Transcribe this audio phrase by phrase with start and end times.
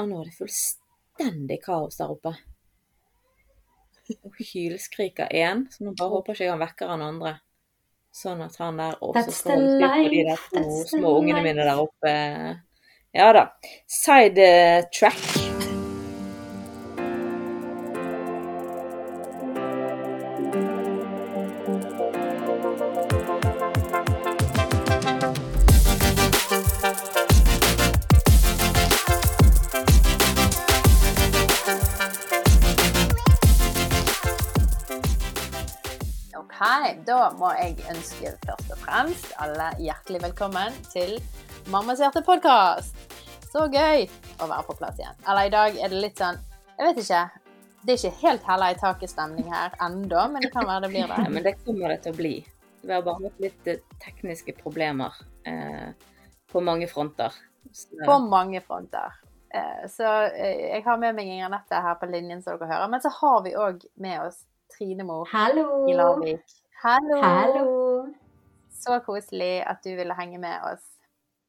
[0.00, 2.34] ah, nå er det fullstendig kaos der oppe.
[4.26, 7.36] Og hylskriker én, så nå bare håper ikke han vekker han andre.
[8.10, 11.78] Sånn at han der også the styr på de der to små ungene mine der
[11.78, 12.16] oppe.
[13.14, 13.46] Ja da.
[13.86, 14.50] Side
[14.90, 15.39] track.
[37.38, 41.18] Må jeg ønske først og fremst alle hjertelig velkommen til
[41.70, 42.96] Mammas hjerte podkast.
[43.50, 44.06] Så gøy
[44.40, 45.16] å være på plass igjen.
[45.28, 46.38] Eller i dag er det litt sånn
[46.78, 47.22] Jeg vet ikke.
[47.84, 51.08] Det er ikke helt hella i taket-stemning her ennå, men det kan være det blir
[51.10, 51.18] det.
[51.24, 52.34] Ja, men det kommer det til å bli.
[52.80, 55.16] Vi har bare hatt litt eh, tekniske problemer
[55.48, 55.90] eh,
[56.52, 57.34] på mange fronter.
[57.72, 59.18] Så, På mange fronter.
[59.52, 62.88] Eh, Så eh, jeg har med meg Inger Nette her på linjen, som dere hører.
[62.92, 64.42] Men så har vi òg med oss
[64.72, 65.84] Trine Mo Hallo!
[65.90, 66.56] i Larvik.
[66.82, 67.22] Hallo!
[67.22, 68.14] Hallo!
[68.72, 70.80] Så koselig at du ville henge med oss.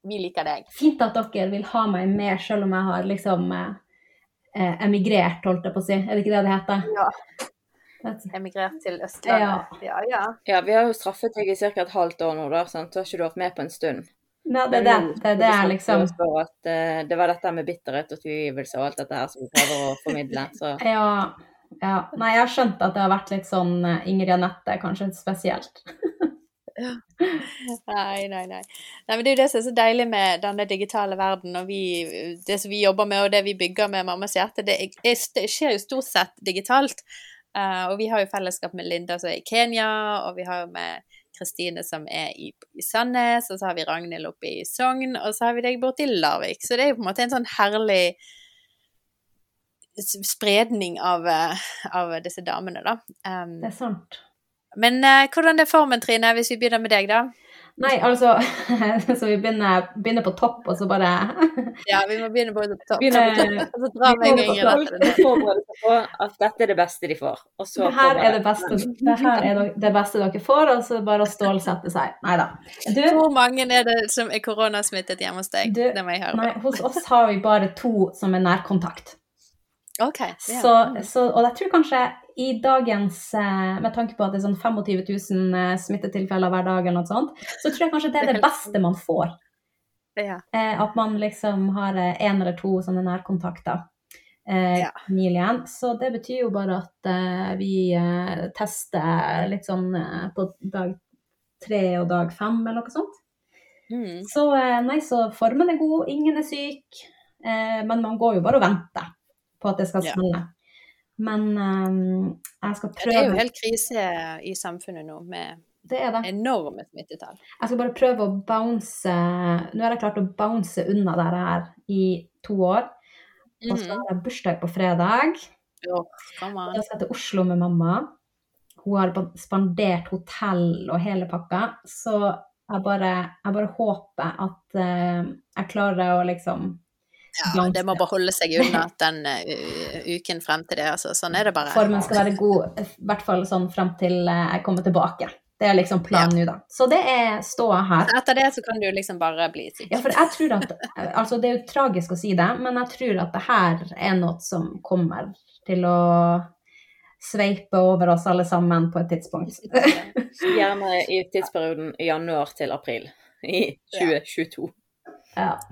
[0.04, 0.66] Vi liker deg.
[0.76, 3.70] Fint at dere vil ha meg med, selv om jeg har liksom eh,
[4.58, 5.96] eh, emigrert, holdt jeg på å si.
[6.02, 6.84] Er det ikke det det heter?
[6.98, 7.06] Ja.
[8.36, 9.80] Emigrert til Østlandet.
[9.86, 10.22] Ja, ja.
[10.52, 11.72] ja, vi har jo straffet deg i ca.
[11.86, 12.66] et halvt år nå, da.
[12.68, 12.92] Sant?
[12.92, 14.09] Så har ikke du vært med på en stund.
[14.52, 14.98] Nei, det er det.
[15.22, 16.04] Det er det jeg liksom
[16.42, 19.52] at, uh, det var dette med bitterhet og tilgivelse og alt dette her som vi
[19.54, 20.46] prøver å formidle.
[20.59, 21.06] Så Ja.
[21.80, 22.10] Ja.
[22.18, 25.84] Nei, jeg har skjønt at det har vært litt sånn eh, Ingrid Anette, kanskje spesielt.
[26.82, 28.62] Nei, nei, nei.
[28.62, 31.68] nei men det er jo det som er så deilig med denne digitale verden, og
[31.70, 31.82] vi,
[32.48, 35.46] det som vi jobber med og det vi bygger med Mammas hjerte, det, er, det
[35.52, 37.04] skjer jo stort sett digitalt.
[37.52, 39.90] Uh, og vi har jo fellesskap med Linda som er i Kenya,
[40.30, 41.04] og vi har jo med
[41.36, 45.36] Kristine som er i, i Sandnes, og så har vi Ragnhild oppe i Sogn, og
[45.36, 46.64] så har vi deg borte i Larvik.
[46.64, 48.06] Så det er jo på en måte en sånn herlig
[50.00, 51.56] spredning av, eh,
[51.92, 52.97] av disse damene, da.
[53.28, 54.20] Um, Det er sant.
[54.78, 57.25] men uh, hvordan er formen, Trine, hvis vi begynner med deg, da?
[57.81, 58.34] Nei, altså
[59.19, 61.07] Så vi begynner, begynner på topp, og så bare
[61.90, 63.00] Ja, vi må begynne på topp.
[63.00, 63.63] Begynner.
[63.63, 64.84] Og så drar vi en gang
[65.18, 67.40] forberede seg på at dette er det beste de får.
[67.63, 70.84] Og så Det her er det beste, det her er det- beste dere får, og
[70.88, 72.19] så bare å stålsette seg.
[72.28, 72.50] Nei da.
[73.16, 75.74] Hvor mange er det som er koronasmittet hjemme hos deg?
[75.74, 76.38] Du, Det må jeg høre.
[76.38, 79.16] nei, hos oss har vi bare to som er nærkontakt.
[80.01, 80.19] Ok.
[80.41, 80.73] Så,
[81.07, 82.01] så, og jeg tror kanskje
[82.41, 86.67] i dagens, eh, med tanke på at det er sånn 25 000 eh, smittetilfeller hver
[86.67, 89.34] dag, eller noe sånt, så tror jeg kanskje det er det beste man får.
[90.19, 90.39] Ja.
[90.53, 93.85] Eh, at man liksom har én eller to sånne nærkontakter
[94.50, 94.91] eh, Ja.
[95.07, 95.29] i.
[95.67, 99.91] Så det betyr jo bare at eh, vi eh, tester litt sånn
[100.35, 100.97] på dag
[101.62, 103.18] tre og dag fem, eller noe sånt.
[103.91, 104.22] Mm.
[104.23, 104.47] Så
[104.88, 107.01] nei, så formen er god, ingen er syk,
[107.44, 109.12] eh, men man går jo bare og venter
[109.62, 110.44] på at det skal Ja.
[111.22, 113.12] Men um, jeg skal prøve...
[113.12, 114.06] Det er jo helt krise
[114.48, 116.22] i samfunnet nå, med Det er det.
[116.32, 117.38] enorme smittetall.
[117.62, 119.14] Jeg skal bare prøve å bounce
[119.74, 122.90] Nå har jeg klart å bounce unna det her i to år.
[123.70, 123.98] Og så Mhm.
[124.00, 125.38] har jeg bursdag på fredag.
[125.86, 126.06] Jo.
[126.40, 128.08] Da skal jeg til Oslo med mamma.
[128.84, 131.76] Hun har spandert hotell og hele pakka.
[131.86, 132.18] Så
[132.72, 135.24] jeg bare, jeg bare håper at eh,
[135.58, 136.80] jeg klarer å liksom
[137.40, 141.14] Ja, det må bare holde seg unna den uh, uken frem til det, altså.
[141.16, 141.72] Sånn er det bare.
[141.75, 145.30] Formen skal være god, i hvert fall sånn frem til eh, jeg kommer tilbake.
[145.62, 146.56] Det er liksom planen nå, da.
[146.74, 148.08] Så det er ståa her.
[148.09, 149.92] Så Etter det så kan du liksom bare bli syk.
[149.92, 152.90] Ja, for jeg tror at Altså, det er jo tragisk å si det, men jeg
[152.96, 155.30] tror at det her er noe som kommer
[155.69, 156.00] til å
[157.22, 159.62] sveipe over oss alle sammen på et tidspunkt.
[160.58, 163.06] Gjerne i tidsperioden januar til april
[163.46, 163.63] i
[164.00, 164.66] 2022.
[164.66, 164.81] Ja.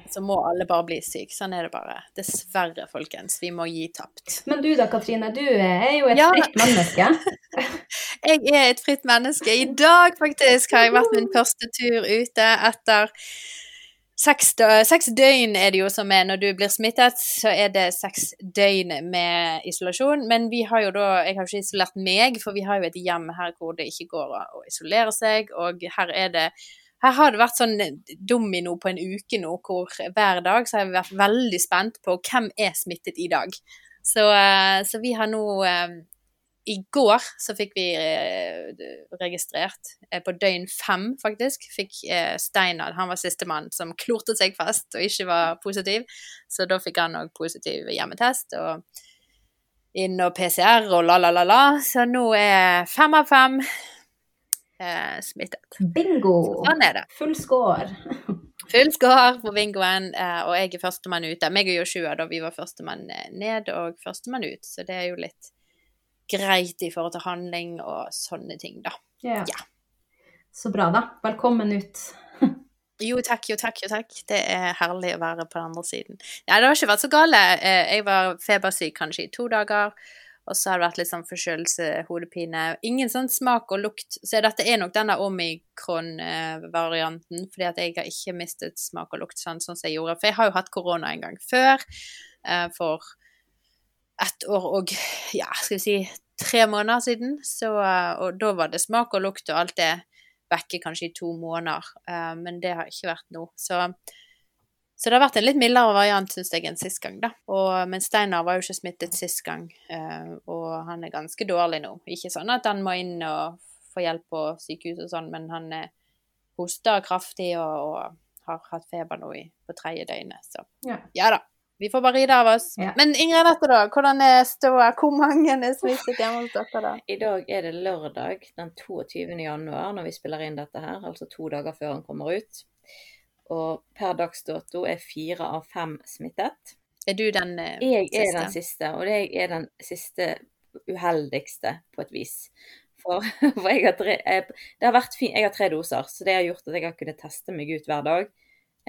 [0.09, 1.34] Så må alle bare bli syke.
[1.36, 1.97] Sånn er det bare.
[2.16, 3.38] Dessverre, folkens.
[3.42, 4.42] Vi må gi tapt.
[4.47, 6.30] Men du da, Katrine, du er jo et Ja.
[6.31, 7.08] fritt menneske.
[8.30, 9.52] Jeg er et fritt menneske.
[9.52, 13.12] I dag faktisk har jeg vært min første tur ute etter
[14.20, 17.70] seks, dø- seks døgn er det jo som er når du blir smittet, så er
[17.72, 20.28] det seks døgn med isolasjon.
[20.28, 23.00] Men vi har jo da Jeg har ikke isolert meg, for vi har jo et
[23.00, 26.47] hjem her hvor det ikke går å isolere seg, og her er det
[27.03, 27.78] her har det vært sånn
[28.28, 32.17] domino på en uke nå, hvor hver dag så har vi vært veldig spent på
[32.19, 33.53] hvem er smittet i dag.
[34.03, 35.99] Så, eh, så vi har nå eh,
[36.69, 38.69] I går så fikk vi eh,
[39.19, 44.57] registrert, eh, på døgn fem faktisk, fikk eh, Steinar, han var sistemann som klorte seg
[44.59, 46.05] fast og ikke var positiv.
[46.51, 48.59] Så da fikk han òg positiv hjemmetest.
[48.59, 48.84] og
[49.97, 51.61] inn og PCR og la, la, la, la.
[51.81, 53.57] Så nå er fem av fem
[54.79, 55.79] eh, smittet.
[55.93, 56.35] Bingo!
[56.66, 57.05] Sånn er det.
[57.17, 57.87] Full score.
[58.70, 61.49] Full score på bingoen, eh, og jeg er førstemann ute.
[61.53, 65.20] Meg og Joshua da vi var førstemann ned og førstemann ut, så det er jo
[65.22, 65.52] litt
[66.29, 68.93] greit i forhold til handling og sånne ting, da.
[69.26, 69.41] Ja.
[69.49, 69.64] Ja.
[70.53, 71.05] Så bra, da.
[71.25, 72.02] Velkommen ut.
[72.99, 74.09] Jo takk, jo takk, jo takk.
[74.28, 76.17] Det er herlig å være på den andre siden.
[76.49, 77.40] Nei, det har ikke vært så gale.
[77.64, 79.93] Eh, Jeg var febersyk kanskje i to dager,
[80.49, 82.61] og så har det vært litt sånn forkjølelse, hodepine.
[82.85, 84.09] Ingen sånn smak og lukt.
[84.17, 89.40] Så dette er nok denne omikron-varianten, fordi at jeg har ikke mistet smak og lukt
[89.41, 90.17] sånn, sånn som jeg gjorde.
[90.17, 91.78] For jeg har jo hatt korona en gang før,
[92.46, 92.99] eh, for
[94.19, 94.85] ett år og
[95.37, 95.97] ja, skal vi si
[96.41, 97.31] tre måneder siden.
[97.46, 99.96] Så, eh, og da var det smak og lukt og alt det
[100.49, 103.43] vekke kanskje i to måneder, eh, men det har ikke vært nå.
[103.59, 103.75] Så,
[104.99, 107.29] så det har vært en litt mildere variant, syns jeg, enn sist gang, da.
[107.47, 111.79] Og, men Steinar var jo ikke smittet sist gang, eh, og han er ganske dårlig
[111.85, 111.93] nå.
[112.11, 113.61] Ikke sånn at han må inn og
[113.93, 115.93] få hjelp på sykehus og sånn, men han eh,
[116.59, 120.99] hoster kraftig og, og har hatt feber nå i, på tredje døgnet, så Ja.
[121.16, 121.40] ja da.
[121.79, 122.73] Vi får bare ride av oss.
[122.75, 122.91] Ja.
[122.99, 123.78] Men Ingrid Dette, da?
[123.87, 124.90] Hvordan er ståa?
[124.99, 126.91] Hvor mange er smittet hjemme hos dere, da?
[127.07, 129.37] I dag er det lørdag den 22.
[129.46, 132.66] januar når vi spiller inn dette her, altså to dager før han kommer ut.
[133.49, 136.75] Og per dags dato er fire av fem smittet.
[137.09, 140.35] Er du den eh, Jeg er den siste, og jeg er den siste
[140.90, 142.35] uheldigste på et vis.
[143.01, 143.23] For,
[143.61, 144.46] for jeg, har tre, jeg,
[144.78, 147.22] det har fint, jeg har tre doser, så det har gjort at jeg har kunnet
[147.22, 148.29] teste meg ut hver dag.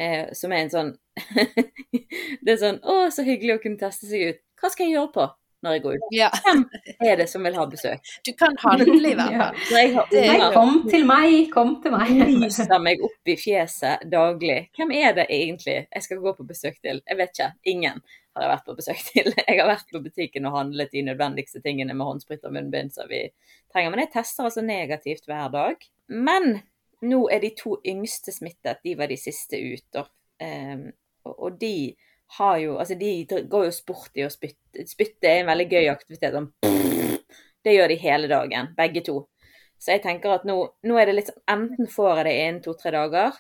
[0.00, 0.90] Eh, som er en sånn
[2.44, 4.38] Det er sånn Å, så hyggelig å kunne teste seg ut.
[4.60, 5.26] Hva skal jeg gjøre på
[5.62, 6.06] når jeg går ut?
[6.16, 6.62] Ja, Hvem
[7.04, 8.12] er det som vil ha besøk?
[8.26, 9.58] du kan handle i hvert fall.
[9.70, 9.92] Ja.
[9.98, 12.10] har Det kom til meg, kom til meg.
[12.40, 14.70] lyser meg opp i fjeset daglig.
[14.76, 17.02] Hvem er det egentlig jeg skal gå på besøk til?
[17.06, 17.50] Jeg vet ikke.
[17.74, 18.00] Ingen
[18.36, 19.30] har jeg vært på besøk til.
[19.48, 23.08] Jeg har vært på butikken og handlet de nødvendigste tingene med håndsprit og munnbind som
[23.10, 23.24] vi
[23.72, 23.90] trenger.
[23.90, 25.82] Men jeg tester altså negativt hver dag.
[26.08, 26.60] Men
[27.02, 28.78] nå er de to yngste smittet.
[28.86, 29.98] De var de siste ut.
[30.40, 30.86] Ehm,
[31.26, 31.74] og, og de
[32.38, 34.86] har jo Altså, de går jo sport i å spytte.
[34.88, 36.36] Spytte er en veldig gøy aktivitet.
[36.36, 36.50] Sånn,
[37.64, 39.22] det gjør de hele dagen, begge to.
[39.80, 42.60] Så jeg tenker at nå, nå er det litt sånn Enten får jeg det innen
[42.64, 43.38] to-tre dager,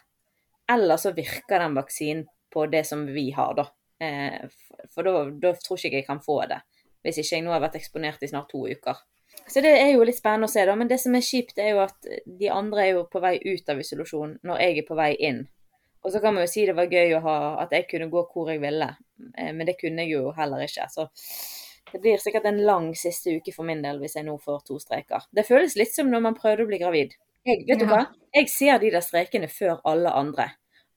[0.72, 3.66] eller så virker den vaksinen på det som vi har, da.
[4.00, 4.48] Eh,
[4.94, 6.62] for da, da tror ikke jeg jeg kan få det.
[7.04, 8.98] Hvis ikke jeg nå har vært eksponert i snart to uker.
[9.46, 10.74] Så det er jo litt spennende å se, da.
[10.78, 13.72] Men det som er kjipt, er jo at de andre er jo på vei ut
[13.72, 15.44] av isolasjon når jeg er på vei inn.
[16.04, 18.22] Og så kan man jo si det var gøy å ha, at jeg kunne gå
[18.32, 18.88] hvor jeg ville,
[19.36, 20.86] eh, men det kunne jeg jo heller ikke.
[20.92, 21.08] Så
[21.92, 24.78] det blir sikkert en lang siste uke for min del hvis jeg nå får to
[24.80, 25.26] streker.
[25.34, 27.16] Det føles litt som når man prøvde å bli gravid.
[27.48, 28.04] Jeg, vet du hva?
[28.36, 30.50] Jeg ser de der strekene før alle andre.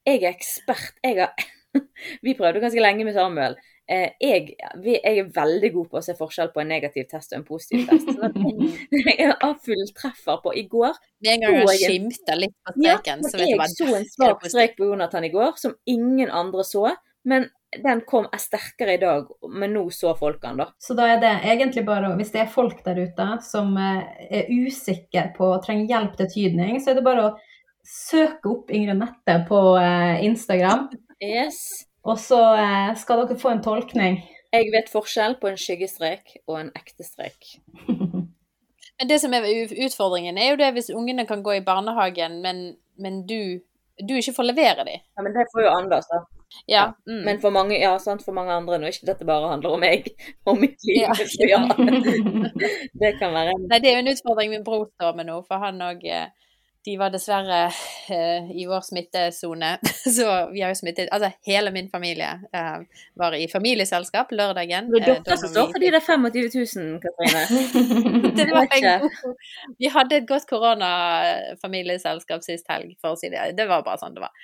[0.04, 0.96] Jeg er ekspert.
[1.04, 1.32] Jeg har
[2.24, 3.56] Vi prøvde ganske lenge med Samuel.
[3.84, 7.40] Eh, jeg, jeg er veldig god på å se forskjell på en negativ test og
[7.42, 8.06] en positiv test.
[9.18, 10.94] Jeg har fulltreffer på i går.
[11.24, 14.08] Med en gang jeg- skimter litt på streken, ja, så vet du jeg så en
[14.14, 16.88] svak strek på Jonathan i går som ingen andre så.
[17.28, 17.48] Men
[17.84, 20.68] den kom sterkere i dag, men nå så folk den, da.
[20.78, 24.52] Så da er det egentlig bare, hvis det er folk der ute som eh, er
[24.52, 27.32] usikre på og trenger hjelp til tydning, så er det bare å
[27.84, 30.88] søke opp Ingrid Nette på eh, Instagram,
[31.24, 31.84] Yes.
[32.04, 34.20] Og så eh, skal dere få en tolkning.
[34.54, 37.56] Jeg vet forskjell på en skyggestrek og en ekte strek.
[38.98, 39.46] Men det som er
[39.86, 42.60] utfordringen, er jo det hvis ungene kan gå i barnehagen, men,
[42.94, 43.58] men du,
[43.98, 45.02] du ikke får levere dem.
[45.02, 46.20] Ja, men det får jo Anders, da.
[46.70, 46.84] Ja.
[47.06, 47.24] Mm.
[47.26, 50.06] Men for mange, ja, sant, for mange andre nå, ikke dette bare handler om meg
[50.48, 51.02] og mitt liv.
[51.02, 51.16] Ja.
[51.34, 51.60] Så ja,
[53.02, 55.40] det kan være en Nei, det er jo en utfordring min bror står med nå,
[55.48, 56.06] for han òg
[56.84, 57.60] De var dessverre
[58.12, 59.70] eh, i vår smittesone,
[60.16, 62.84] så vi har jo smittet Altså hele min familie eh,
[63.16, 64.90] var i familieselskap lørdagen.
[64.92, 67.42] Det er eh, dere som står for de der 25 000, Katrine.
[69.80, 73.52] Vi hadde et godt koronafamilieselskap sist helg, for å si det.
[73.56, 74.36] Det var bare sånn det var.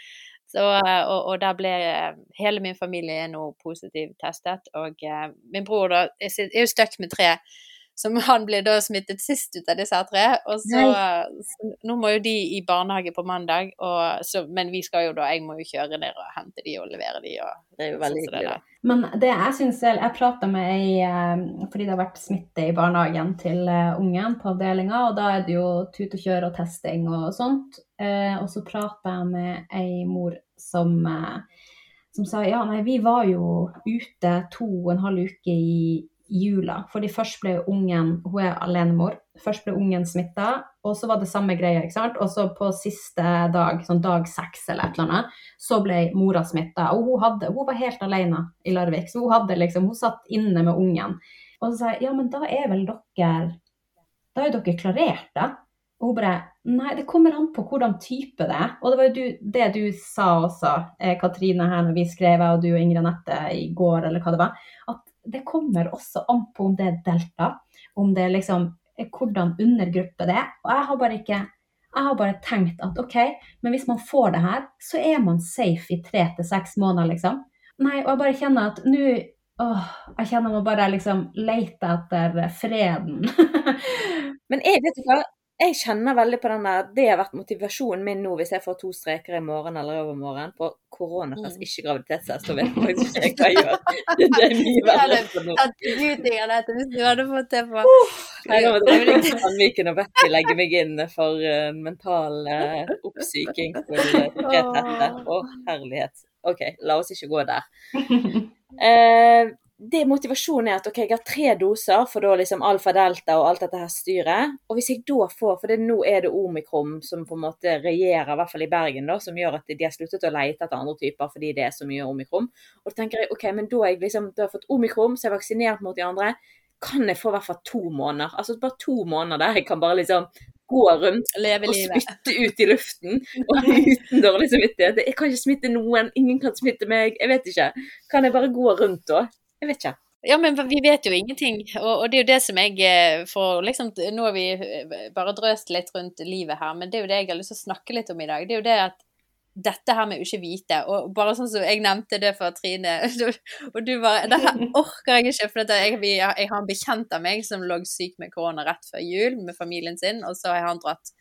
[0.51, 4.71] Så, eh, og, og der ble eh, hele min familie nå positivt testet.
[4.75, 7.37] Og eh, min bror da, er jo stuck med tre,
[7.99, 10.25] som han ble da smittet sist ut av disse tre.
[10.49, 10.85] Og så,
[11.51, 15.17] så nå må jo de i barnehage på mandag, og, så, men vi skal jo
[15.19, 17.37] da, jeg må jo kjøre ned og hente de og levere de.
[17.45, 18.71] Og, Det er jo veldig sånn hyggelig, da.
[18.81, 22.65] Men det jeg syns Jeg, Jeg prata med ei eh, fordi det har vært smitte
[22.65, 26.49] i barnehagen til eh, ungen på avdelinga, og da er det jo tut og kjør
[26.49, 27.83] og testing og sånt.
[28.01, 30.97] Eh, og så prata jeg med ei mor som,
[32.17, 35.77] som sa ja, nei, vi var jo ute to og en halv uke i
[36.31, 36.85] jula.
[36.93, 39.19] Fordi først ble ungen Hun er alenemor.
[39.41, 42.19] Først ble ungen smitta, og så var det samme greia, ikke sant.
[42.21, 46.43] Og så på siste dag, sånn dag seks eller et eller annet, så ble mora
[46.45, 46.91] smitta.
[46.97, 50.29] Og hun, hadde, hun var helt alene i Larvik, så hun, hadde liksom, hun satt
[50.29, 51.17] inne med ungen.
[51.61, 53.41] Og så sa jeg ja, men da er vel dere
[54.37, 55.51] Da er dere klarert, da?
[56.01, 56.37] Og hun bare
[56.71, 58.75] Nei, det kommer an på hvordan type det er.
[58.83, 62.43] Og det var jo du, det du sa også, eh, Katrine, her når vi skrev,
[62.45, 65.01] og du og Ingrid Anette i går, eller hva det var, at
[65.33, 67.55] det kommer også an på om det er delta,
[67.97, 68.69] om det er liksom
[68.99, 70.53] eh, hvordan undergruppe det er.
[70.65, 71.41] Og jeg har bare ikke
[71.91, 73.17] jeg har bare tenkt at OK,
[73.63, 77.09] men hvis man får det her, så er man safe i tre til seks måneder,
[77.11, 77.41] liksom.
[77.83, 79.11] Nei, og jeg bare kjenner at nå
[79.61, 83.27] Åh, jeg kjenner meg bare liksom leter etter freden.
[84.51, 85.25] Men jeg vet ikke hva,
[85.61, 88.79] jeg kjenner veldig på den der Det har vært motivasjonen min nå hvis jeg får
[88.81, 91.65] to streker i morgen eller overmorgen på koronatest, Mm.
[91.67, 92.47] ikke graviditetstest.
[92.47, 93.79] så vet jeg faktisk ikke hva jeg gjør.
[94.21, 95.43] Det er mye verre for
[96.55, 97.85] dette hvis du hadde fått det på
[98.51, 102.95] Jeg har vært i Sandviken og bedt de legge meg inn for uh, mental uh,
[103.07, 104.29] oppsyking for uh,
[104.75, 105.11] tette.
[105.29, 106.27] Å, herlighet.
[106.49, 107.67] OK, la oss ikke gå der.
[108.81, 113.47] Eh, det Motivasjonen er at ok, jeg har tre doser for da liksom alfa-delta og
[113.49, 114.59] alt dette her styret.
[114.69, 117.79] Og hvis jeg da får, for det, nå er det omikron som på en måte
[117.81, 120.67] regjerer, i hvert fall i Bergen, da, som gjør at de har sluttet å leite
[120.67, 122.51] etter andre typer fordi det er så mye omikron.
[122.85, 125.27] Og da tenker jeg ok, men da jeg liksom, da har jeg fått omikron, så
[125.27, 126.35] jeg er vaksinert mot de andre.
[126.85, 128.37] Kan jeg få i hvert fall to måneder?
[128.37, 130.29] Altså bare to måneder der jeg kan bare liksom
[130.71, 133.19] gå rundt og spytte ut i luften
[133.49, 135.01] og uten dårlig samvittighet.
[135.09, 137.17] Jeg kan ikke smitte noen, ingen kan smitte meg.
[137.17, 137.73] Jeg vet ikke.
[138.13, 139.25] Kan jeg bare gå rundt da?
[139.61, 139.97] Jeg vet ikke.
[140.29, 143.23] Ja, men vi vet jo ingenting, og, og det er jo det som jeg eh,
[143.29, 147.07] får liksom Nå har vi eh, bare drøst litt rundt livet her, men det er
[147.07, 148.45] jo det jeg har lyst til å snakke litt om i dag.
[148.45, 148.99] Det er jo det at
[149.61, 152.99] dette her med å ikke vite, og bare sånn som jeg nevnte det for Trine,
[153.73, 157.43] og du bare Dette orker jeg ikke, for jeg, jeg har en bekjent av meg
[157.49, 160.85] som lå syk med korona rett før jul med familien sin, og så har han
[160.85, 161.13] dratt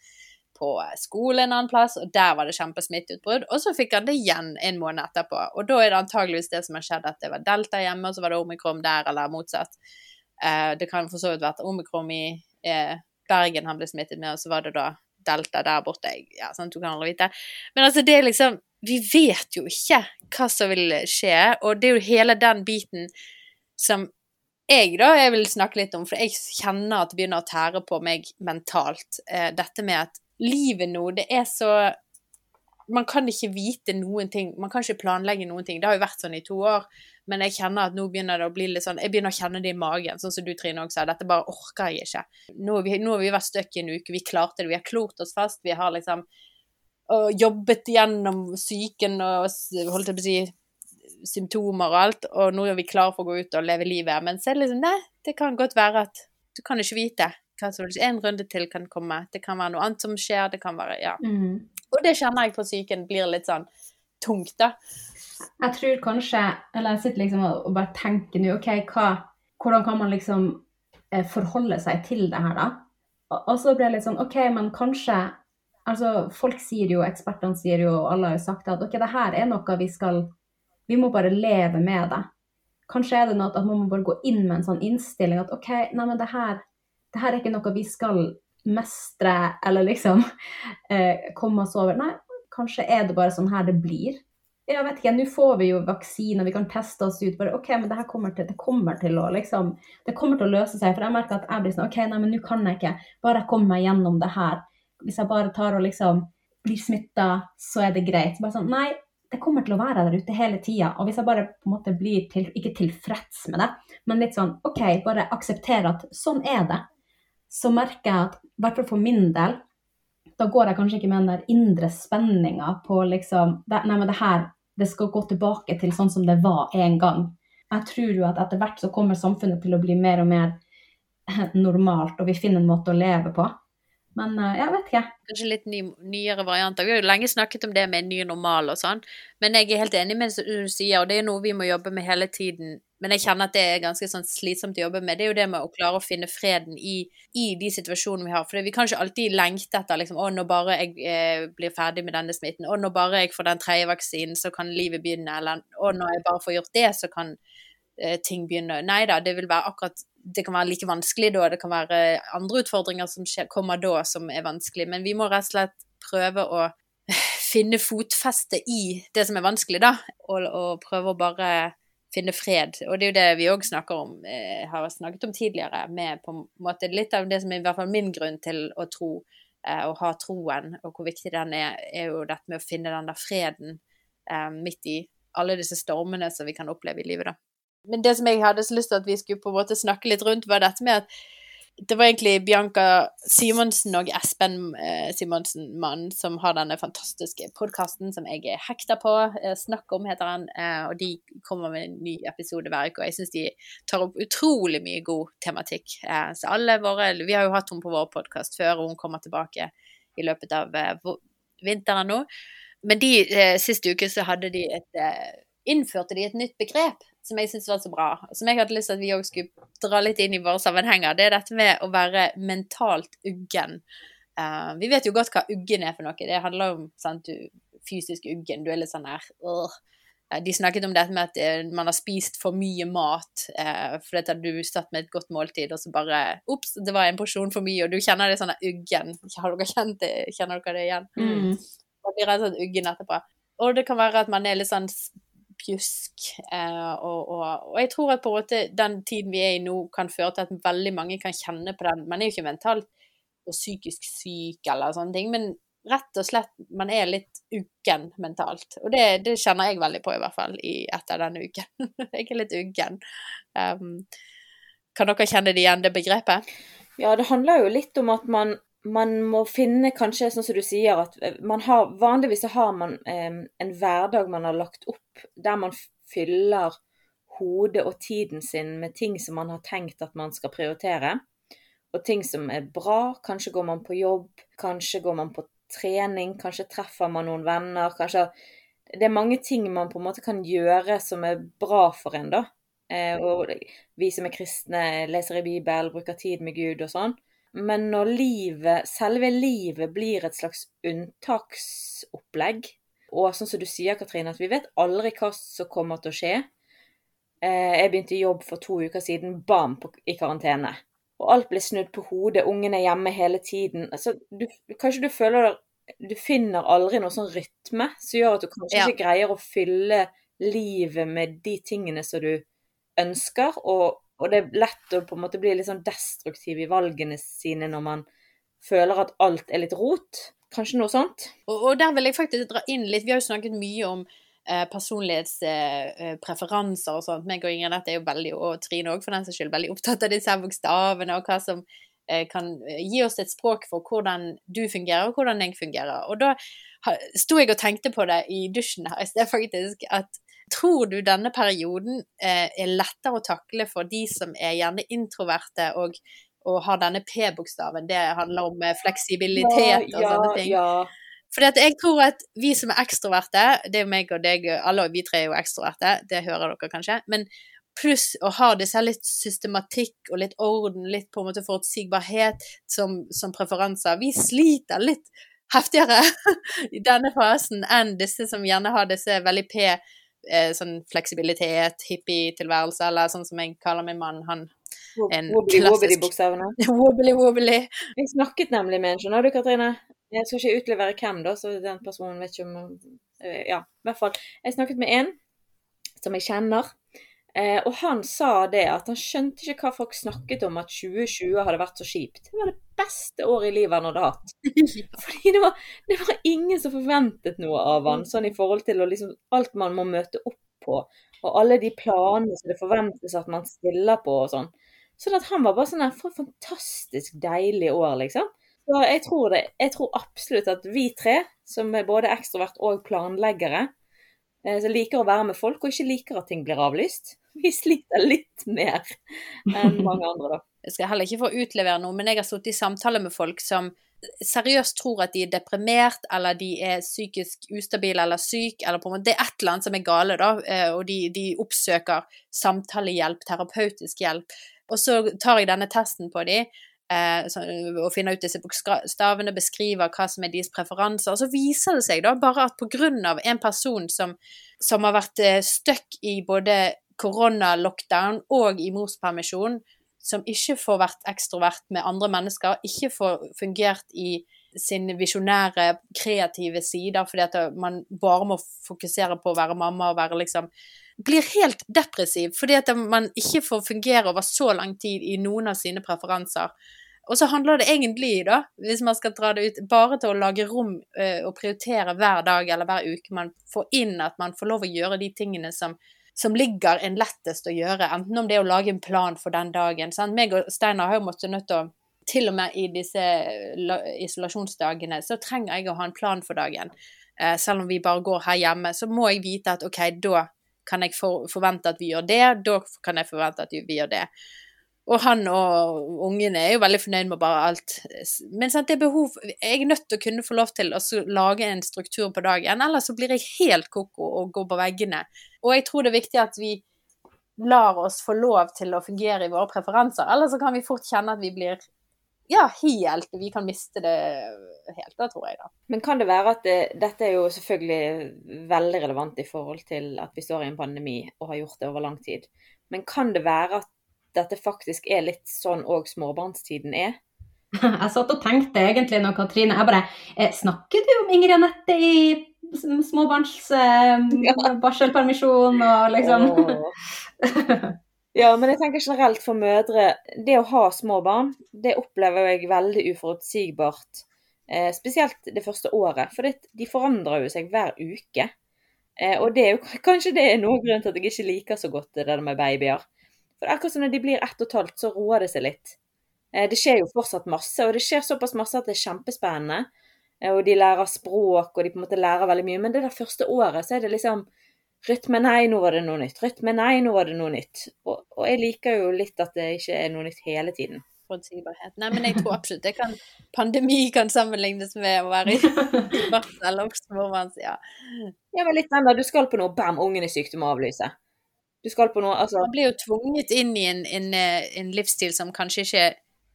[0.59, 3.47] på skole en annen plass, og der var det kjempesmitteutbrudd.
[3.49, 5.41] Og så fikk han det igjen en måned etterpå.
[5.55, 8.17] Og da er det antageligvis det som har skjedd, at det var delta hjemme, og
[8.17, 9.79] så var det omikron der, eller motsatt.
[10.43, 12.23] Eh, det kan for så vidt vært omikron i
[12.67, 12.97] eh,
[13.29, 14.91] Bergen han ble smittet med, og så var det da
[15.25, 16.11] delta der borte.
[16.37, 17.29] Ja, sant, du kan aldri vite.
[17.75, 21.89] Men altså, det er liksom Vi vet jo ikke hva som vil skje, og det
[21.89, 23.09] er jo hele den biten
[23.75, 24.05] som
[24.69, 27.81] jeg da, jeg vil snakke litt om, for jeg kjenner at det begynner å tære
[27.89, 29.19] på meg mentalt.
[29.25, 31.71] Eh, dette med at livet nå, det er så
[32.89, 34.55] Man kan ikke vite noen ting.
[34.57, 35.77] Man kan ikke planlegge noen ting.
[35.77, 36.87] Det har jo vært sånn i to år,
[37.29, 39.61] men jeg kjenner at nå begynner det å bli litt sånn Jeg begynner å kjenne
[39.61, 41.03] det i magen, sånn som du Trine også sa.
[41.05, 42.23] Dette bare orker jeg ikke.
[42.57, 44.15] Nå har vi, nå har vi vært stuck i en uke.
[44.15, 44.71] Vi klarte det.
[44.71, 45.61] Vi har klort oss fast.
[45.61, 46.25] Vi har liksom
[47.37, 49.45] jobbet gjennom psyken og
[49.93, 50.39] holdt jeg på å si
[51.29, 54.23] symptomer og alt, og nå er vi klare for å gå ut og leve livet.
[54.25, 57.29] Men så er det liksom Nei, det kan godt være at du kan ikke vite
[57.61, 58.01] vil.
[58.01, 59.25] En runde til kan komme.
[59.33, 60.49] Det kan være noe annet som skjer.
[60.51, 61.17] Det kan være Ja.
[61.23, 61.67] Mm.
[61.89, 63.65] Og det kjenner jeg på psyken blir litt sånn
[64.21, 64.73] tungt, da.
[65.63, 66.41] Jeg tror kanskje
[66.75, 69.07] Eller jeg sitter liksom og bare tenker nå, OK, hva,
[69.63, 70.49] hvordan kan man liksom
[71.11, 72.67] eh, forholde seg til det her, da?
[73.31, 75.27] Og, og så blir det litt sånn OK, men kanskje
[75.89, 79.33] Altså, folk sier jo, ekspertene sier jo, alle har jo sagt at OK, det her
[79.39, 80.27] er noe vi skal
[80.89, 82.19] Vi må bare leve med det.
[82.89, 85.51] Kanskje er det noe at man må bare gå inn med en sånn innstilling at
[85.53, 86.59] OK, nei, men det her,
[87.13, 88.23] det her er ikke noe vi skal
[88.69, 89.35] mestre
[89.65, 90.23] eller liksom
[90.93, 91.97] eh, komme oss over.
[91.97, 92.13] Nei,
[92.53, 94.19] kanskje er det bare sånn her det blir
[94.69, 97.37] jeg vet ikke, nå får vi jo vaksiner, vi kan teste oss ut.
[97.39, 99.71] bare, ok, men det her kommer til, det kommer til å liksom,
[100.05, 100.93] det kommer til å løse seg.
[100.93, 102.91] For jeg merker at jeg blir sånn, ok, nei, men nå kan jeg ikke.
[103.25, 104.61] Bare jeg kommer meg gjennom det her.
[105.05, 106.21] Hvis jeg bare tar og liksom
[106.67, 108.37] blir smitta, så er det greit.
[108.43, 108.91] Bare sånn, nei,
[109.31, 110.93] det kommer til å være der ute hele tida.
[110.99, 113.71] Og hvis jeg bare på en måte blir til, ikke tilfreds med det,
[114.09, 116.81] men litt sånn, ok, bare akseptere at sånn er det,
[117.49, 119.57] så merker jeg at, i hvert fall for min del,
[120.39, 124.07] da går jeg kanskje ikke med den der indre spenninga på liksom det, Nei, men
[124.07, 124.47] det her
[124.79, 127.25] det skal gå tilbake til sånn som det var en gang.
[127.69, 130.53] Jeg tror jo at etter hvert så kommer samfunnet til å bli mer og mer
[131.65, 133.47] normalt, og vi finner en måte å leve på.
[134.17, 135.03] Men eh, jeg vet ikke.
[135.29, 135.81] Kanskje litt ny,
[136.15, 136.87] nyere varianter.
[136.87, 139.03] Vi har jo lenge snakket om det med en ny normal og sånn,
[139.43, 141.67] men jeg er helt enig med det du sier, og det er noe vi må
[141.67, 142.79] jobbe med hele tiden.
[142.99, 145.19] Men jeg kjenner at det er ganske sånn slitsomt å jobbe med.
[145.19, 146.97] Det er jo det med å klare å finne freden i,
[147.31, 148.47] i de situasjonene vi har.
[148.49, 152.03] For vi kan ikke alltid lengte etter liksom, å, når bare jeg eh, blir ferdig
[152.03, 155.39] med denne smitten, og når bare jeg får den tredje vaksinen, så kan livet begynne,
[155.39, 157.33] eller å, når jeg bare får gjort det, så kan
[158.01, 158.81] eh, ting begynne.
[158.83, 162.19] Nei da, det vil være akkurat det kan være like vanskelig da, det kan være
[162.35, 165.75] andre utfordringer som skjer, kommer da som er vanskelig, men vi må rett og slett
[166.09, 166.67] prøve å
[167.51, 169.95] finne fotfeste i det som er vanskelig, da,
[170.27, 171.51] og, og prøve å bare
[172.13, 172.79] finne fred.
[172.87, 176.23] Og det er jo det vi òg snakker om, eh, har snakket om tidligere, med
[176.23, 178.87] på en måte litt av det som er i hvert fall min grunn til å
[178.89, 179.23] tro,
[179.67, 182.89] eh, og ha troen, og hvor viktig den er, er jo dette med å finne
[182.89, 183.79] den der freden
[184.29, 187.33] eh, midt i alle disse stormene som vi kan oppleve i livet, da.
[187.89, 190.09] Men det som jeg hadde så lyst til at vi skulle på en måte snakke
[190.09, 191.19] litt rundt, var dette med at
[191.87, 198.13] det var egentlig Bianca Simonsen og Espen eh, Simonsen, mann, som har denne fantastiske podkasten
[198.15, 199.13] som jeg er hekta på.
[199.39, 201.11] Eh, Snakk om heter han, eh, og de
[201.45, 203.01] kommer med en ny episode hver uke.
[203.01, 203.45] Og jeg syns de
[203.89, 205.99] tar opp utrolig mye god tematikk.
[206.03, 208.99] Eh, så alle våre Vi har jo hatt henne på vår podkast før, og hun
[208.99, 209.69] kommer tilbake
[210.17, 211.13] i løpet av eh,
[211.63, 212.23] vinteren nå.
[212.89, 215.05] Men de eh, siste uke så hadde de et
[215.69, 218.91] innførte de et nytt begrep som jeg syns var så bra, som jeg hadde lyst
[218.91, 221.17] til at vi òg skulle dra litt inn i våre sammenhenger.
[221.17, 223.79] Det er dette med å være mentalt uggen.
[224.39, 226.15] Uh, vi vet jo godt hva uggen er for noe.
[226.15, 227.49] Det handler om sant, du,
[227.87, 228.63] fysisk uggen.
[228.63, 229.79] Du er litt sånn der uh.
[230.45, 234.19] De snakket om dette med at eh, man har spist for mye mat uh, fordi
[234.35, 236.19] at du satt med et godt måltid, og så bare
[236.53, 239.15] Ops, det var en porsjon for mye, og du kjenner det sånn uggen.
[239.41, 240.11] Har dere kjent det?
[240.37, 241.09] Kjenner dere det igjen?
[241.17, 241.55] Mm.
[242.05, 243.17] Man blir rett sånn uggen etterpå.
[243.65, 244.85] Og det kan være at man er litt sånn
[245.59, 246.29] pjusk.
[246.51, 249.63] Eh, og, og, og, jeg tror at på en måte den tiden vi er i
[249.63, 252.05] nå, kan føre til at veldig mange kan kjenne på den.
[252.09, 252.87] Man er jo ikke mentalt
[253.49, 255.51] og psykisk syk eller sånne ting, men
[255.89, 258.79] rett og slett man er litt uggen mentalt.
[258.83, 261.89] Og det, det kjenner jeg veldig på, i hvert fall, i, etter denne uken.
[262.13, 262.99] jeg er litt uggen.
[263.57, 263.93] Um,
[264.97, 266.49] kan dere kjenne det igjen, det begrepet?
[266.99, 268.57] Ja, det handler jo litt om at man
[268.87, 272.75] man må finne kanskje, sånn som du sier, at eh, man har Vanligvis så har
[272.75, 275.75] man eh, en hverdag man har lagt opp der man
[276.09, 276.77] fyller
[277.39, 281.19] hodet og tiden sin med ting som man har tenkt at man skal prioritere.
[281.95, 283.15] Og ting som er bra.
[283.25, 284.29] Kanskje går man på jobb,
[284.61, 287.95] kanskje går man på trening, kanskje treffer man noen venner.
[287.97, 288.29] Kanskje
[288.89, 292.31] Det er mange ting man på en måte kan gjøre som er bra for en,
[292.33, 292.43] da.
[292.89, 293.51] Eh, og
[294.01, 297.13] vi som er kristne, leser i Bibelen, bruker tid med Gud og sånn.
[297.57, 302.67] Men når livet, selve livet blir et slags unntaksopplegg,
[303.09, 306.17] og sånn som du sier, Katrine, at vi vet aldri hva som kommer til å
[306.19, 306.35] skje.
[307.41, 310.75] Eh, jeg begynte i jobb for to uker siden, bam, i karantene.
[311.19, 313.89] Og alt ble snudd på hodet, ungen er hjemme hele tiden.
[313.91, 314.45] Altså, du,
[314.79, 315.57] kanskje du føler
[316.05, 318.83] Du finner aldri noe sånn rytme som gjør at du kanskje ja.
[318.85, 320.03] ikke greier å fylle
[320.37, 322.43] livet med de tingene som du
[323.01, 326.69] ønsker, og og det er lett å på en måte bli litt sånn destruktiv i
[326.69, 328.01] valgene sine når man
[328.65, 330.13] føler at alt er litt rot.
[330.53, 331.19] Kanskje noe sånt.
[331.47, 333.05] Og, og der vil jeg faktisk dra inn litt.
[333.05, 334.01] Vi har jo snakket mye om
[334.49, 337.25] eh, personlighetspreferanser eh, og sånt.
[337.29, 339.73] Meg og Ingrid Nett er jo veldig, og Trine òg for den saks skyld, veldig
[339.75, 341.57] opptatt av disse bokstavene og hva som
[342.09, 345.99] eh, kan gi oss et språk for hvordan du fungerer, og hvordan jeg fungerer.
[346.11, 346.29] Og da
[347.19, 350.09] sto jeg og tenkte på det i dusjen her i sted, faktisk, at
[350.53, 355.71] Tror du denne perioden eh, er lettere å takle for de som er gjerne introverte
[355.79, 355.97] og,
[356.49, 357.87] og har denne P-bokstaven?
[357.89, 360.49] Det handler om eh, fleksibilitet og ja, sånne ting.
[360.53, 360.71] Ja.
[361.35, 365.05] Fordi jeg tror at vi som er ekstroverte, det er meg og deg, alle vi
[365.05, 367.27] tre er jo ekstroverte, det hører dere kanskje, men
[367.79, 373.03] pluss å ha disse litt systematikk og litt orden, litt på en måte forutsigbarhet som,
[373.13, 373.99] som preferanser.
[374.01, 375.05] Vi sliter litt
[375.53, 376.01] heftigere
[376.75, 379.71] i denne fasen enn disse som gjerne har disse veldig P
[380.27, 384.23] eh, sånn fleksibilitet, hippie-tilværelse, eller sånn som jeg kaller min mann.
[384.29, 384.47] Han
[385.13, 386.49] en wobbly, klassisk bokstavene
[386.81, 387.59] wobbly, wobbly.
[387.97, 389.69] Jeg snakket nemlig med en, skjønner du, Katrine.
[390.09, 392.55] Jeg skal ikke utlevere hvem, da, så den personen vet ikke om
[393.21, 394.17] eh, Ja, i hvert fall.
[394.43, 395.11] Jeg snakket med en
[395.99, 396.71] som jeg kjenner,
[397.37, 401.37] Eh, og han sa det at han skjønte ikke hva folk snakket om at 2020
[401.45, 402.31] hadde vært så kjipt.
[402.31, 404.33] Det var det beste året i livet han hadde hatt.
[405.05, 408.81] Fordi det var, det var, ingen som forventet noe av han, sånn i forhold til
[408.81, 410.81] liksom, alt man må møte opp på.
[411.19, 414.49] Og alle de planene som det forventes at man stiller på og sånn.
[414.99, 418.27] Sånn at han var bare sånn her For fantastisk deilig år, liksom.
[418.69, 422.83] Så jeg tror, det, jeg tror absolutt at vi tre, som er både ekstrovert og
[422.85, 423.63] planleggere,
[424.45, 427.51] eh, som liker å være med folk og ikke liker at ting blir avlyst, vi
[427.55, 428.81] sliter litt mer
[429.49, 430.41] enn mange andre, da.
[430.65, 433.39] Jeg skal heller ikke få utlevere noe, men jeg har sittet i samtale med folk
[433.41, 433.71] som
[434.23, 438.89] seriøst tror at de er deprimert, eller de er psykisk ustabile eller syk, eller på
[438.89, 441.25] en måte Det er et eller annet som er gale, da, eh, og de, de
[441.39, 442.07] oppsøker
[442.41, 444.39] samtalehjelp, terapeutisk hjelp.
[444.69, 446.47] Og så tar jeg denne testen på dem,
[446.93, 447.27] eh,
[447.83, 451.13] og finner ut disse bokstavene, beskriver hva som er deres preferanser.
[451.13, 452.67] Og så viser det seg da bare at
[453.11, 454.15] av en person som,
[454.61, 459.59] som har vært eh, stuck i både koronalockdown og i morspermisjon,
[459.99, 464.21] som ikke får vært ekstrovert med andre mennesker, ikke får fungert i
[464.57, 469.99] sin visjonære, kreative sider fordi at man bare må fokusere på å være mamma og
[469.99, 470.49] være liksom
[470.99, 475.47] Blir helt depressiv fordi at man ikke får fungere over så lang tid i noen
[475.47, 476.49] av sine preferanser.
[477.07, 480.17] Og så handler det egentlig, da, hvis man skal dra det ut, bare til å
[480.19, 484.35] lage rom øh, og prioritere hver dag eller hver uke man får inn at man
[484.35, 485.77] får lov å gjøre de tingene som
[486.19, 489.31] som ligger en lettest å gjøre, enten om det er å lage en plan for
[489.31, 489.93] den dagen.
[489.95, 490.15] Sant?
[490.17, 491.69] Meg og Steinar har jo måttet nødt til å
[492.09, 493.03] til og med i disse
[494.01, 496.71] isolasjonsdagene, så trenger jeg å ha en plan for dagen.
[497.19, 500.25] Eh, selv om vi bare går her hjemme, så må jeg vite at OK, da
[500.69, 503.91] kan jeg for, forvente at vi gjør det, da kan jeg forvente at vi gjør
[503.91, 504.05] det.
[504.89, 507.75] Og han og ungene er jo veldig fornøyd med bare alt.
[508.33, 510.81] Men sant, det er behov Jeg er nødt til å kunne få lov til å
[511.05, 515.03] lage en struktur på dagen, ellers så blir jeg helt ko-ko og går på veggene.
[515.45, 516.55] Og jeg tror det er viktig at vi
[517.45, 520.87] lar oss få lov til å fungere i våre preferanser, ellers så kan vi fort
[520.87, 521.61] kjenne at vi blir
[522.29, 523.93] ja, helt Vi kan miste det
[524.75, 525.47] helt, da tror jeg, da.
[525.73, 529.95] Men kan det være at det, dette er jo selvfølgelig veldig relevant i forhold til
[530.01, 532.27] at vi står i en pandemi og har gjort det over lang tid.
[532.69, 533.69] Men kan det være at
[534.15, 536.97] dette faktisk er litt sånn òg småbarnstiden er?
[537.61, 539.81] Jeg satt og tenkte egentlig nå, Katrine Jeg bare
[540.13, 541.93] eh, Snakker du om Ingrid Anette i
[542.85, 543.97] småbarns eh,
[545.29, 546.21] og liksom
[548.17, 549.91] Ja, men jeg tenker generelt for mødre,
[550.25, 554.01] det å ha små barn, det opplever jeg veldig uforutsigbart.
[554.49, 558.25] Eh, spesielt det første året, for det, de forandrer jo seg hver uke.
[558.99, 561.59] Eh, og det er jo kanskje det er noen grunn til at jeg ikke liker
[561.61, 562.81] så godt det der med babyer.
[563.39, 565.77] For akkurat som når de blir ett og et halvt, så roer det seg litt.
[566.35, 569.63] Eh, det skjer jo fortsatt masse, og det skjer såpass masse at det er kjempespennende.
[570.21, 572.61] Eh, og de lærer språk, og de på en måte lærer veldig mye.
[572.65, 574.27] Men det der første året så er det liksom
[574.87, 576.21] Rytme, nei, nå var det noe nytt.
[576.23, 577.65] Rytme, nei, nå var det noe nytt.
[577.83, 580.79] Og, og jeg liker jo litt at det ikke er noe nytt hele tiden.
[581.09, 581.73] Forutsigbarhet.
[581.81, 582.93] Nei, men jeg tror absolutt det kan
[583.35, 585.51] Pandemi kan sammenlignes med å være i
[586.13, 587.57] barsel og man ja.
[588.37, 590.53] Ja, men litt den der, du skal på noe, bam, ungen er syk, du må
[590.53, 590.87] avlyse.
[591.63, 594.71] Du skal på noe, altså Man blir jo tvunget inn i en, en, eh, en
[594.75, 595.87] livsstil som kanskje ikke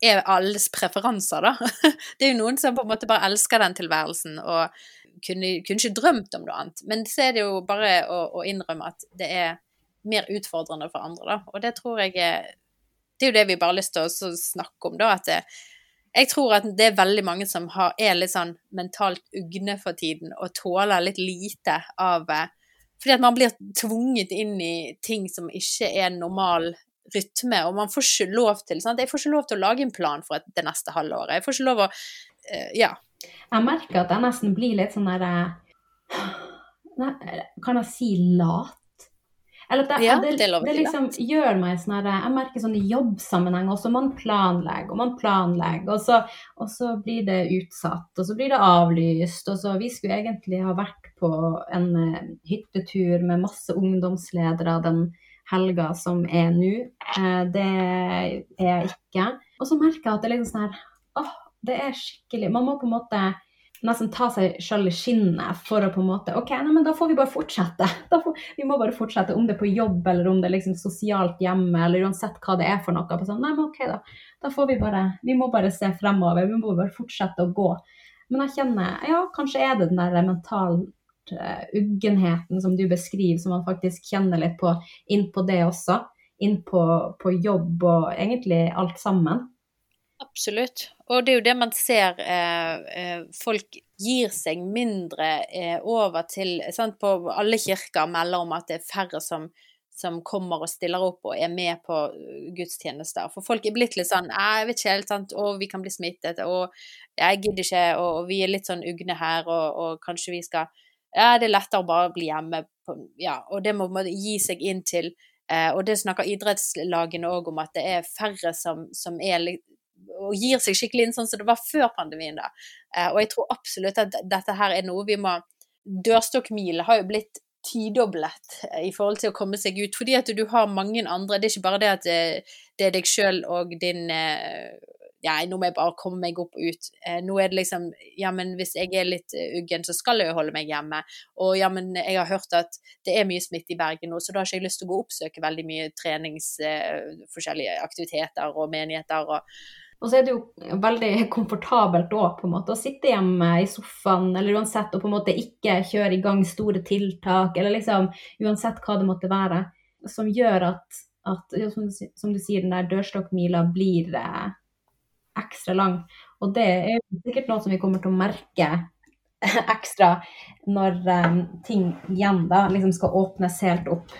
[0.05, 1.55] er alles preferanser, da.
[2.19, 4.75] Det er jo noen som på en måte bare elsker den tilværelsen og
[5.25, 6.83] kunne, kunne ikke drømt om noe annet.
[6.91, 9.55] Men så er det jo bare å, å innrømme at det er
[10.05, 11.39] mer utfordrende for andre, da.
[11.55, 12.53] Og det tror jeg er
[13.15, 15.13] Det er jo det vi bare har lyst til å snakke om, da.
[15.15, 15.39] At det,
[16.15, 19.97] jeg tror at det er veldig mange som har, er litt sånn mentalt ugne for
[19.99, 22.51] tiden og tåler litt lite av eh,
[23.05, 26.71] Fordi at man blir tvunget inn i ting som ikke er normal
[27.12, 29.03] rytme, og man får ikke lov til sant?
[29.03, 31.37] Jeg får ikke lov til å lage en plan for det neste halvåret.
[31.37, 32.95] Jeg får ikke lov å eh, Ja.
[33.25, 35.31] Jeg merker at jeg nesten blir litt sånn derre
[37.64, 38.09] Kan jeg si
[38.40, 38.81] lat?
[39.75, 42.85] Eller at det, Ja, det, det det liksom gjør meg sånn Jeg merker sånn i
[42.93, 46.21] jobbsammenheng også, man planlegger og man planlegger, og så,
[46.61, 50.63] og så blir det utsatt, og så blir det avlyst, og så Vi skulle egentlig
[50.65, 51.31] ha vært på
[51.75, 55.07] en eh, hyttetur med masse ungdomsledere den
[55.51, 56.75] helga som er nå.
[57.19, 59.27] Eh, det er jeg ikke.
[59.61, 60.79] Og så merker jeg at det er liksom sånn her
[61.21, 61.35] åh,
[61.65, 63.25] det er skikkelig Man må på en måte
[63.85, 66.94] nesten ta seg sjøl i skinnet for å på en måte OK, nei, men da
[66.97, 67.88] får vi bare fortsette.
[68.25, 70.77] Får, vi må bare fortsette, om det er på jobb eller om det er liksom
[70.79, 73.20] sosialt hjemme, eller uansett hva det er for noe.
[73.29, 74.01] Sånn, nei, men OK, da.
[74.44, 76.49] Da får vi bare Vi må bare se fremover.
[76.49, 77.70] Vi må bare fortsette å gå.
[78.33, 80.88] Men jeg kjenner Ja, kanskje er det den der mentalt
[81.33, 84.75] uh, uggenheten som du beskriver, som man faktisk kjenner litt på
[85.12, 86.01] inn på det også.
[86.44, 86.85] Inn på,
[87.20, 89.49] på jobb og egentlig alt sammen.
[90.22, 90.88] Absolutt.
[91.11, 92.18] Og det er jo det man ser.
[92.22, 96.98] Eh, eh, folk gir seg mindre eh, over til sant?
[97.03, 99.48] På alle kirker melder om at det er færre som,
[99.90, 103.27] som kommer og stiller opp og er med på eh, gudstjenester.
[103.35, 105.35] For folk er blitt litt sånn Jeg vet ikke helt, sant.
[105.35, 106.40] Å, vi kan bli smittet.
[106.46, 106.70] Og
[107.18, 107.85] jeg gidder ikke.
[107.98, 110.70] Og, og vi er litt sånn ugne her, og, og kanskje vi skal
[111.14, 112.64] Ja, det er lettere å bare bli hjemme.
[112.87, 115.12] På, ja, og det må man gi seg inn til.
[115.53, 119.64] Eh, og det snakker idrettslagene òg om, at det er færre som, som er litt
[120.19, 122.38] og gir seg skikkelig inn sånn som det var før pandemien.
[122.40, 122.51] da.
[122.97, 125.38] Eh, og jeg tror absolutt at dette her er noe vi må
[125.85, 130.47] Dørstokkmil har jo blitt tidoblet i forhold til å komme seg ut, fordi at du
[130.49, 131.37] har mange andre.
[131.37, 134.73] Det er ikke bare det at eh, det er deg sjøl og din eh,
[135.25, 136.90] ja, nå må jeg bare komme meg opp og ut.
[137.07, 137.88] Eh, nå er det liksom
[138.21, 141.01] Ja, men hvis jeg er litt eh, uggen, så skal jeg jo holde meg hjemme.
[141.40, 144.35] Og ja, men jeg har hørt at det er mye smitte i Bergen nå, så
[144.35, 146.55] da har ikke jeg lyst til å gå og oppsøke veldig mye trenings...
[146.61, 147.01] Eh,
[147.85, 149.45] aktiviteter og menigheter og
[150.05, 153.69] Og så er det jo veldig komfortabelt òg, på en måte, å sitte hjemme i
[153.71, 158.11] sofaen, eller uansett, og på en måte ikke kjøre i gang store tiltak, eller liksom
[158.45, 159.62] uansett hva det måtte være,
[160.12, 160.99] som gjør at,
[161.33, 164.51] at som, som du sier, den der dørstokkmila blir eh,
[165.40, 166.03] ekstra lang.
[166.45, 168.69] Og det er jo sikkert noe som vi kommer til å merke
[169.79, 170.19] ekstra
[170.69, 174.12] når eh, ting igjen da liksom skal åpnes helt opp.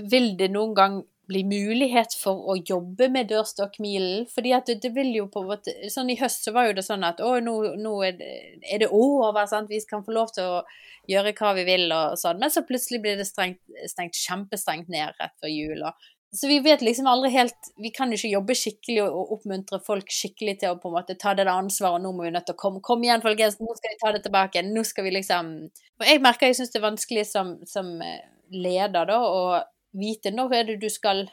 [0.00, 4.26] vil det noen gang bli mulighet for å jobbe med dørstokkmilen?
[4.30, 5.44] Fordi at det, det vil jo på
[5.92, 8.84] Sånn i høst så var jo det sånn at å, nå, nå er, det, er
[8.84, 9.70] det over, sant?
[9.70, 10.60] vi kan få lov til å
[11.10, 12.42] gjøre hva vi vil og sånn.
[12.42, 15.82] Men så plutselig blir det strengt, stengt kjempestrengt ned rett før jul.
[15.86, 19.30] Og, Så vi vet liksom aldri helt Vi kan jo ikke jobbe skikkelig og, og
[19.36, 22.02] oppmuntre folk skikkelig til å på en måte ta det der ansvaret.
[22.02, 24.24] Nå må vi nødt til å komme Kom igjen, folkens, nå skal vi ta det
[24.26, 24.64] tilbake.
[24.66, 25.54] Nå skal vi liksom
[26.00, 29.62] Og jeg merker jeg syns det er vanskelig som, som eh, leder, da, å
[29.92, 31.26] vite når er det du skal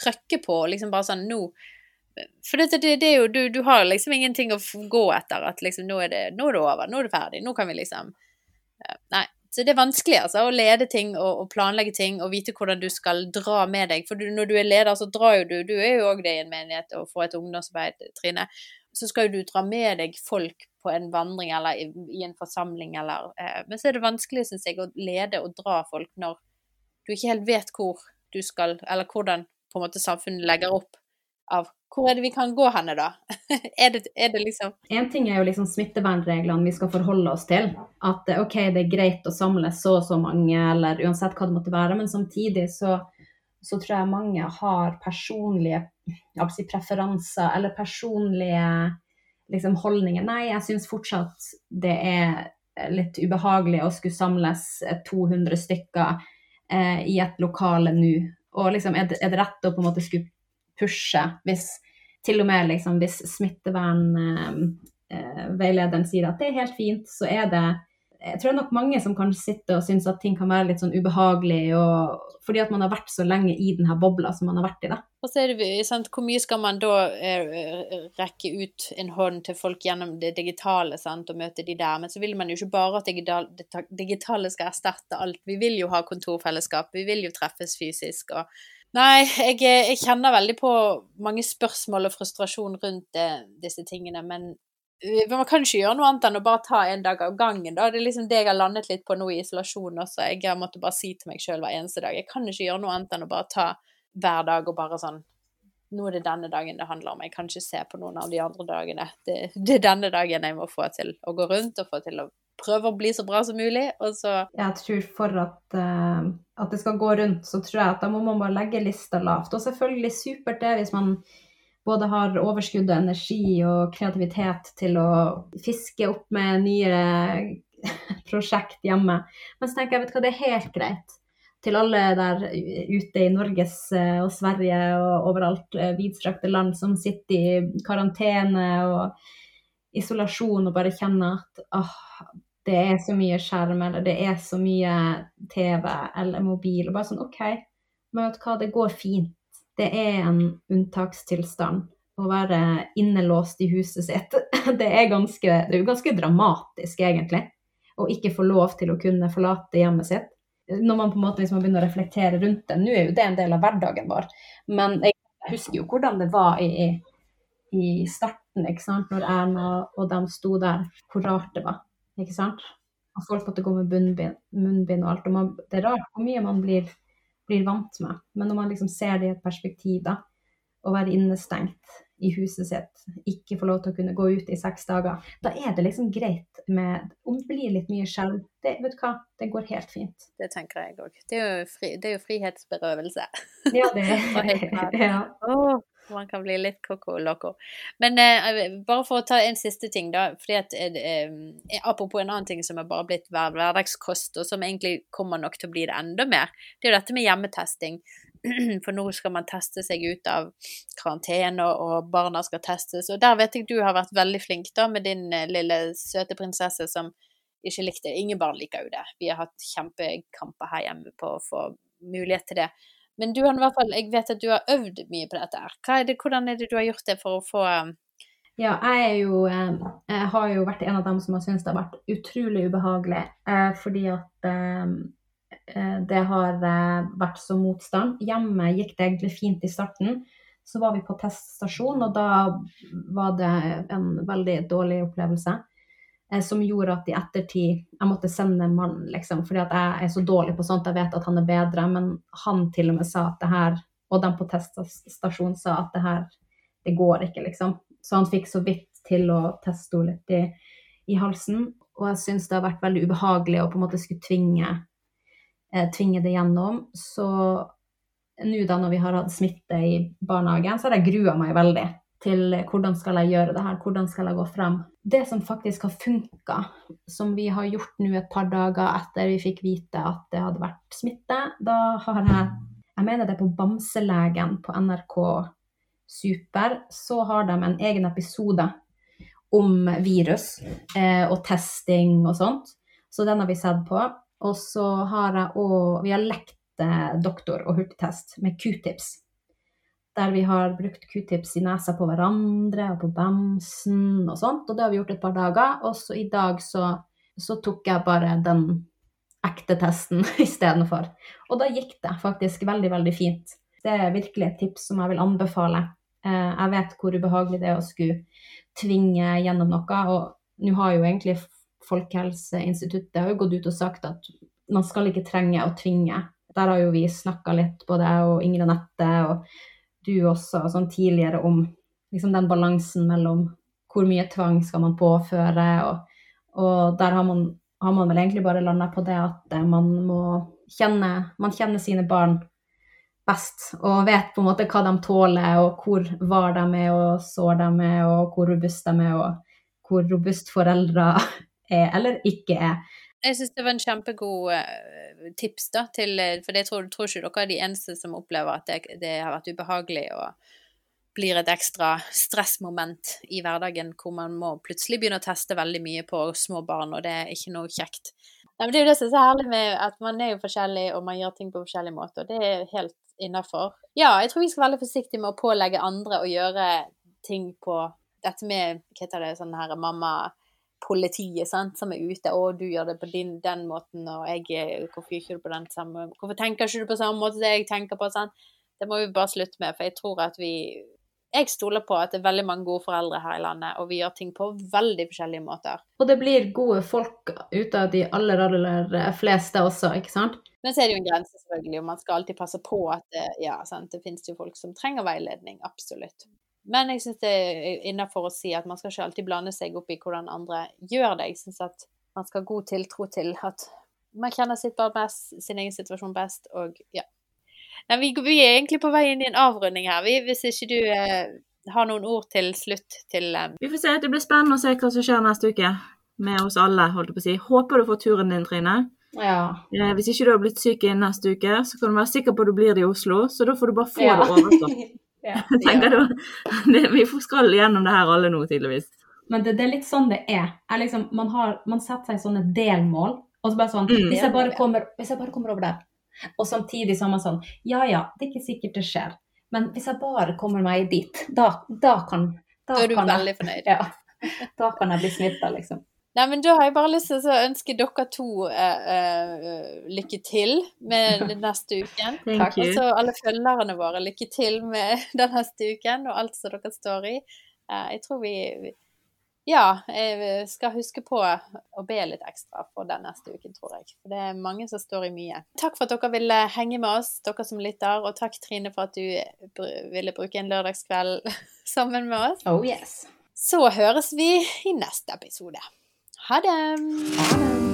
[0.00, 1.44] trykke på, liksom bare sånn nå
[2.50, 4.58] for det, det, det, er jo, du, du, har liksom ingenting å
[4.90, 5.44] gå etter.
[5.46, 7.42] At liksom nå er, det, nå er det over, nå er det ferdig.
[7.46, 8.14] Nå kan vi liksom
[9.14, 9.26] Nei.
[9.50, 12.78] Så det er vanskelig altså, å lede ting og, og, planlegge ting og vite hvordan
[12.78, 14.04] du skal dra med deg.
[14.06, 16.36] For du, når du er leder, så drar jo du Du er jo òg det
[16.36, 18.46] i en menighet og får et ungdomsarbeid, Trine.
[18.94, 22.36] Så skal jo du dra med deg folk på en vandring eller i, i en
[22.38, 26.08] forsamling eller eh, Men så er det vanskelig, syns jeg, å lede og dra folk
[26.14, 26.38] når
[27.10, 30.98] du ikke helt vet hvor du skal, eller hvordan på en måte samfunnet legger opp
[31.50, 33.08] av hvor er det vi kan gå henne, da?
[33.82, 37.48] er, det, er, det, liksom En ting er jo liksom smittevernreglene vi skal forholde oss
[37.50, 37.72] til.
[38.06, 41.56] At OK, det er greit å samle så og så mange, eller uansett hva det
[41.56, 41.98] måtte være.
[41.98, 43.00] Men samtidig så,
[43.58, 45.82] så tror jeg mange har personlige
[46.54, 48.70] si, preferanser eller personlige
[49.50, 50.22] liksom, holdninger.
[50.26, 52.38] Nei, jeg syns fortsatt det er
[52.94, 54.68] litt ubehagelig å skulle samles
[55.10, 56.22] 200 stykker
[56.70, 58.14] eh, i et lokale nå.
[58.60, 60.28] Og liksom, er det, er det rett å på en måte skulle
[60.80, 61.66] pushe hvis
[62.26, 67.44] til og med liksom, hvis smittevernveilederen eh, sier at det er helt fint, så er
[67.52, 67.66] det
[68.20, 70.66] jeg tror det er nok mange som kan sitte og synes at ting kan være
[70.68, 74.50] litt sånn ubehagelig, og, fordi at man har vært så lenge i denne bobla som
[74.50, 74.90] man har vært i.
[74.92, 74.98] da.
[75.24, 79.44] Og så er det, sant, Hvor mye skal man da eh, rekke ut en hånd
[79.48, 82.02] til folk gjennom det digitale sant, og møte de der?
[82.02, 85.40] Men så vil man jo ikke bare at det digitale skal erstatte alt.
[85.48, 88.36] Vi vil jo ha kontorfellesskap, vi vil jo treffes fysisk.
[88.36, 88.52] og
[88.96, 90.70] Nei, jeg, jeg, kjenner veldig på
[91.22, 93.28] mange spørsmål og frustrasjon rundt det,
[93.62, 94.50] disse tingene, men
[95.30, 97.74] man kan ikke gjøre noe annet enn å bare ta en dag av gangen.
[97.76, 97.88] Da.
[97.90, 100.26] Det er liksom det jeg har landet litt på nå i isolasjon også.
[100.28, 102.16] Jeg har måttet bare si til meg sjøl hver eneste dag.
[102.16, 103.66] Jeg kan ikke gjøre noe annet enn å bare ta
[104.20, 105.22] hver dag og bare sånn
[105.90, 107.22] Nå er det denne dagen det handler om.
[107.24, 109.08] Jeg kan ikke se på noen av de andre dagene.
[109.26, 112.22] Det, det er denne dagen jeg må få til å gå rundt og få til
[112.22, 112.28] å
[112.62, 116.30] prøve å bli så bra som mulig, og så Jeg tror for at, uh,
[116.62, 119.18] at det skal gå rundt, så tror jeg at da må man bare legge lista
[119.18, 119.54] lavt.
[119.56, 121.16] Og selvfølgelig supert det hvis man
[121.86, 125.10] både har overskudd og energi og kreativitet til å
[125.64, 127.00] fiske opp med nye
[128.30, 129.22] prosjekt hjemme.
[129.60, 131.16] Men så tenker jeg, vet du hva, det er helt greit.
[131.60, 132.44] Til alle der
[132.88, 138.68] ute i Norges eh, og Sverige og overalt eh, vidstrakte land som sitter i karantene
[138.88, 139.26] og
[139.96, 141.98] isolasjon og bare kjenner at åh,
[142.68, 144.94] det er så mye skjerm, eller det er så mye
[145.52, 145.84] TV
[146.22, 146.88] eller mobil.
[146.88, 147.40] Og bare sånn OK,
[148.14, 149.36] men vet du hva, det går fint.
[149.80, 151.86] Det er en unntakstilstand
[152.20, 152.58] å være
[153.00, 154.34] innelåst i huset sitt.
[154.80, 157.46] Det er, ganske, det er ganske dramatisk, egentlig,
[157.96, 160.26] å ikke få lov til å kunne forlate hjemmet sitt.
[160.70, 163.24] Når man på en måte, liksom begynner å reflektere rundt det Nå er jo det
[163.24, 164.28] en del av hverdagen vår,
[164.70, 165.16] men jeg
[165.48, 166.90] husker jo hvordan det var i,
[167.74, 169.10] i starten, ikke sant?
[169.10, 171.80] når Erna og dem sto der, hvor rart det var
[172.20, 172.62] ikke sant?
[173.18, 175.26] Og folk måtte gå med munnbind, munnbind og alt.
[175.26, 176.86] Og man, det er rart hvor mye man blir,
[177.50, 178.20] blir, vant med.
[178.38, 180.20] Men når man liksom ser det i et perspektiv, da,
[180.86, 184.58] å være innestengt i huset sitt, ikke få lov til å kunne gå ut i
[184.60, 188.76] seks dager, da er det liksom greit med Om det blir litt mye skjelv, det,
[188.84, 190.28] vet du hva, det går helt fint.
[190.38, 191.16] Det tenker jeg òg.
[191.32, 191.40] Det,
[192.02, 193.26] det, er jo frihetsberøvelse.
[193.72, 195.22] Ja, det er ja.
[195.48, 195.80] Oh,
[196.14, 197.54] man kan bli litt coco loco.
[198.02, 200.30] Men eh, bare for å ta en siste ting, da.
[200.40, 204.46] fordi at eh, eh Apropos en annen ting som er bare blitt hver, hverdagskost, og
[204.46, 207.24] som egentlig kommer nok til å bli det enda mer, det er jo dette med
[207.24, 208.00] hjemmetesting.
[208.84, 210.50] For nå skal man teste seg ut av
[211.00, 213.10] karantene, og barna skal testes.
[213.12, 216.36] Og der vet jeg du har vært veldig flink da med din eh, lille søte
[216.38, 217.12] prinsesse som
[217.66, 219.04] ikke likte Ingen barn liker jo det.
[219.20, 221.66] Vi har hatt kjempekamper her hjemme på å få
[222.00, 222.70] mulighet til det.
[223.20, 225.60] Men du har i hvert fall, jeg vet at du har øvd mye på dette.
[225.92, 227.92] Er hvordan er det du har gjort det for å få um,
[228.60, 229.70] ja, jeg jo eh,
[230.10, 233.22] Jeg har jo vært en av dem som har syntes det har vært utrolig ubehagelig.
[233.48, 234.92] Eh, fordi at eh,
[236.10, 238.18] det har vært så motstand.
[238.26, 240.20] Hjemme gikk det egentlig fint i starten.
[240.66, 242.26] Så var vi på teststasjon, og da
[243.14, 243.52] var det
[243.94, 245.54] en veldig dårlig opplevelse.
[246.32, 250.04] Eh, som gjorde at i ettertid jeg måtte sende en mann, liksom, fordi at jeg
[250.06, 250.86] er så dårlig på sånt.
[250.86, 252.10] Jeg vet at han er bedre, men
[252.44, 256.04] han til og med sa at det her, og de på teststasjonen sa at det
[256.04, 256.28] her,
[256.86, 257.74] det går ikke, liksom.
[258.02, 260.42] Så han fikk så vidt til å teste henne litt i,
[261.12, 261.66] i, halsen.
[261.98, 264.70] Og jeg syns det har vært veldig ubehagelig å på en måte skulle tvinge,
[265.74, 266.84] eh, tvinge det gjennom.
[266.96, 267.26] Så
[268.40, 271.88] nå da når vi har hatt smitte i barnehagen, så har jeg grua meg veldig
[272.20, 274.80] til hvordan skal jeg gjøre det her, hvordan skal jeg gå frem.
[275.00, 276.58] Det som faktisk har funka,
[277.08, 280.60] som vi har gjort nå et par dager etter vi fikk vite at det hadde
[280.60, 282.50] vært smitte, da har jeg
[283.00, 285.14] jeg mener det er på Bamselegen på NRK
[286.10, 288.66] Super, så har de en egen episode
[289.56, 290.58] om virus
[290.98, 292.74] eh, og testing og sånt.
[293.08, 294.02] Så den har vi sett på.
[294.44, 299.14] Og så har jeg òg Vi har lekt eh, doktor og hurtigtest med q-tips.
[300.20, 304.68] Der vi har brukt q-tips i nesa på hverandre og på bamsen og sånt.
[304.68, 305.78] Og det har vi gjort et par dager.
[305.88, 306.90] Og så i dag så,
[307.40, 308.66] så tok jeg bare den
[309.46, 311.08] ekte testen istedenfor.
[311.48, 313.56] Og da gikk det faktisk veldig, veldig fint.
[313.80, 315.86] Det er virkelig et tips som jeg vil anbefale.
[316.26, 318.20] Eh, jeg vet hvor ubehagelig det er å skulle
[318.76, 320.02] tvinge gjennom noe.
[320.12, 321.38] Og nå har jo egentlig
[321.90, 324.28] Folkehelseinstituttet har jo gått ut og sagt at
[324.70, 326.20] man skal ikke trenge å tvinge.
[326.54, 329.48] Der har jo vi snakka litt, både jeg og Ingrid Anette og
[330.06, 331.62] du også, sånn tidligere om
[332.12, 333.44] liksom den balansen mellom
[333.90, 336.22] hvor mye tvang skal man påføre, og,
[336.62, 337.44] og der har man,
[337.82, 340.22] har man, vel egentlig bare landa på det at man må
[340.70, 342.36] kjenne Man kjenner sine barn
[343.26, 347.22] best og vet på en måte hva de tåler, og hvor var de er, og
[347.24, 351.12] sår de er, og hvor robust de er, og hvor robust foreldre
[351.80, 352.78] er eller ikke er.
[353.20, 357.28] Jeg syns det var en kjempegod uh, tips, da, til, for jeg tror, tror, ikke
[357.28, 360.56] dere er de eneste som opplever at det, det, har vært ubehagelig og
[361.18, 366.04] blir et ekstra stressmoment i hverdagen hvor man må plutselig begynne å teste veldig mye
[366.08, 368.14] på små barn, og det er ikke noe kjekt.
[368.60, 370.42] Nei, men det er jo det som er så herlig med at man er jo
[370.42, 372.24] forskjellig, og man gjør ting på forskjellige måter.
[372.24, 373.72] og Det er helt innafor.
[373.96, 376.66] Ja, jeg tror vi skal være veldig forsiktige med å pålegge andre å gjøre
[377.26, 377.78] ting på
[378.24, 379.72] dette med hva heter det, sånn her
[380.80, 382.32] mamma-politiet, sant, som er ute.
[382.32, 385.66] og du gjør det på din, den måten, og jeg Hvorfor ikke du på den
[385.70, 388.32] samme Hvorfor tenker ikke du på samme måte som jeg tenker på?' sant?
[388.80, 390.82] Det må vi bare slutte med, for jeg tror at vi
[391.32, 394.00] jeg stoler på at det er veldig mange gode foreldre her i landet, og vi
[394.00, 395.78] gjør ting på veldig forskjellige måter.
[396.00, 400.40] Og det blir gode folk ut av de aller, aller fleste også, ikke sant?
[400.64, 403.04] Men så er det jo en grense, selvfølgelig, og man skal alltid passe på at
[403.14, 403.92] det, ja, sant?
[403.92, 405.60] det finnes jo folk som trenger veiledning.
[405.62, 406.26] Absolutt.
[406.68, 409.76] Men jeg syns det er innafor å si at man skal ikke alltid blande seg
[409.78, 411.30] opp i hvordan andre gjør det.
[411.32, 411.86] Jeg syns at
[412.18, 413.64] man skal ha god tiltro til at
[414.20, 417.06] man kjenner sitt barn best, sin egen situasjon best, og ja.
[417.88, 420.68] Nei, vi, vi, er egentlig på vei inn i en avrunding her, vi, hvis ikke
[420.70, 421.30] du eh,
[421.70, 423.54] har noen ord til slutt til eh...
[423.60, 423.96] Vi får se.
[424.02, 425.72] Det blir spennende å se hva som skjer neste uke
[426.20, 427.36] med oss alle, holdt jeg på å si.
[427.48, 428.76] Håper du får turen din, Trine.
[429.16, 429.66] Ja.
[429.74, 432.36] Eh, hvis ikke du har blitt syk innen neste uke, så kan du være sikker
[432.36, 433.24] på at du blir det i Oslo.
[433.32, 434.18] Så da får du bare få ja.
[434.20, 434.82] det overstått.
[435.22, 435.42] ja.
[435.66, 436.16] Tenker du,
[436.72, 438.88] det, vi skal gjennom det her alle nå, tydeligvis.
[439.30, 440.56] Men det, det, er litt sånn det er.
[440.66, 443.20] er liksom, man, har, man, setter seg sånne delmål.
[443.40, 444.08] Og så bare sånn mm.
[444.10, 445.76] hvis, jeg bare kommer, hvis jeg bare kommer over der.
[446.34, 449.14] Og samtidig så har man sånn Ja ja, det er ikke sikkert det skjer.
[449.54, 452.32] Men hvis jeg bare kommer meg dit, da, da kan
[452.66, 453.70] Da, da er du veldig fornøyd.
[453.74, 453.86] Ja.
[454.60, 455.78] Da kan jeg bli smitta, liksom.
[456.20, 460.18] Nei, men Da har jeg bare lyst til å ønske dere to uh, uh, lykke
[460.26, 462.18] til med den neste uken.
[462.26, 462.58] Takk.
[462.60, 466.74] Og så alle følgerne våre, lykke til med den neste uken og alt som dere
[466.74, 467.16] står i.
[467.72, 468.34] Uh, jeg tror vi
[469.48, 473.96] Ja, jeg skal huske på å be litt ekstra for den neste uken, tror jeg.
[474.02, 475.40] For det er mange som står i mye.
[475.58, 478.04] Takk for at dere ville henge med oss, dere som lytter.
[478.04, 479.56] Og takk, Trine, for at du
[479.96, 481.32] ville bruke en lørdagskveld
[481.74, 482.44] sammen med oss.
[482.44, 483.06] Oh yes.
[483.32, 484.34] Så høres vi
[484.68, 485.64] i neste episode.
[486.30, 486.48] Ha det!
[486.48, 487.69] Ha det.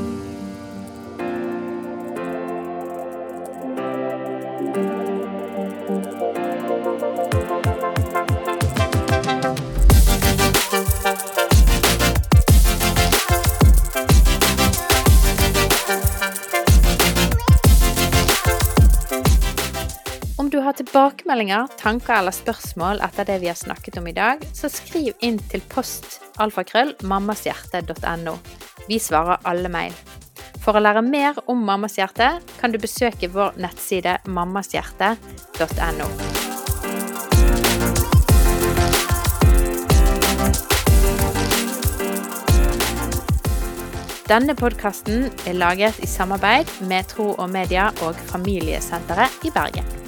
[20.97, 25.37] Tilbakemeldinger, tanker eller spørsmål etter det vi har snakket om i dag, så skriv inn
[25.53, 28.33] til post alfakrøll mammashjerte.no.
[28.89, 29.93] Vi svarer alle mail.
[30.65, 36.09] For å lære mer om Mammas hjerte kan du besøke vår nettside mammashjerte.no.
[44.33, 50.06] Denne podkasten er laget i samarbeid med Tro og Media og Familiesenteret i Bergen.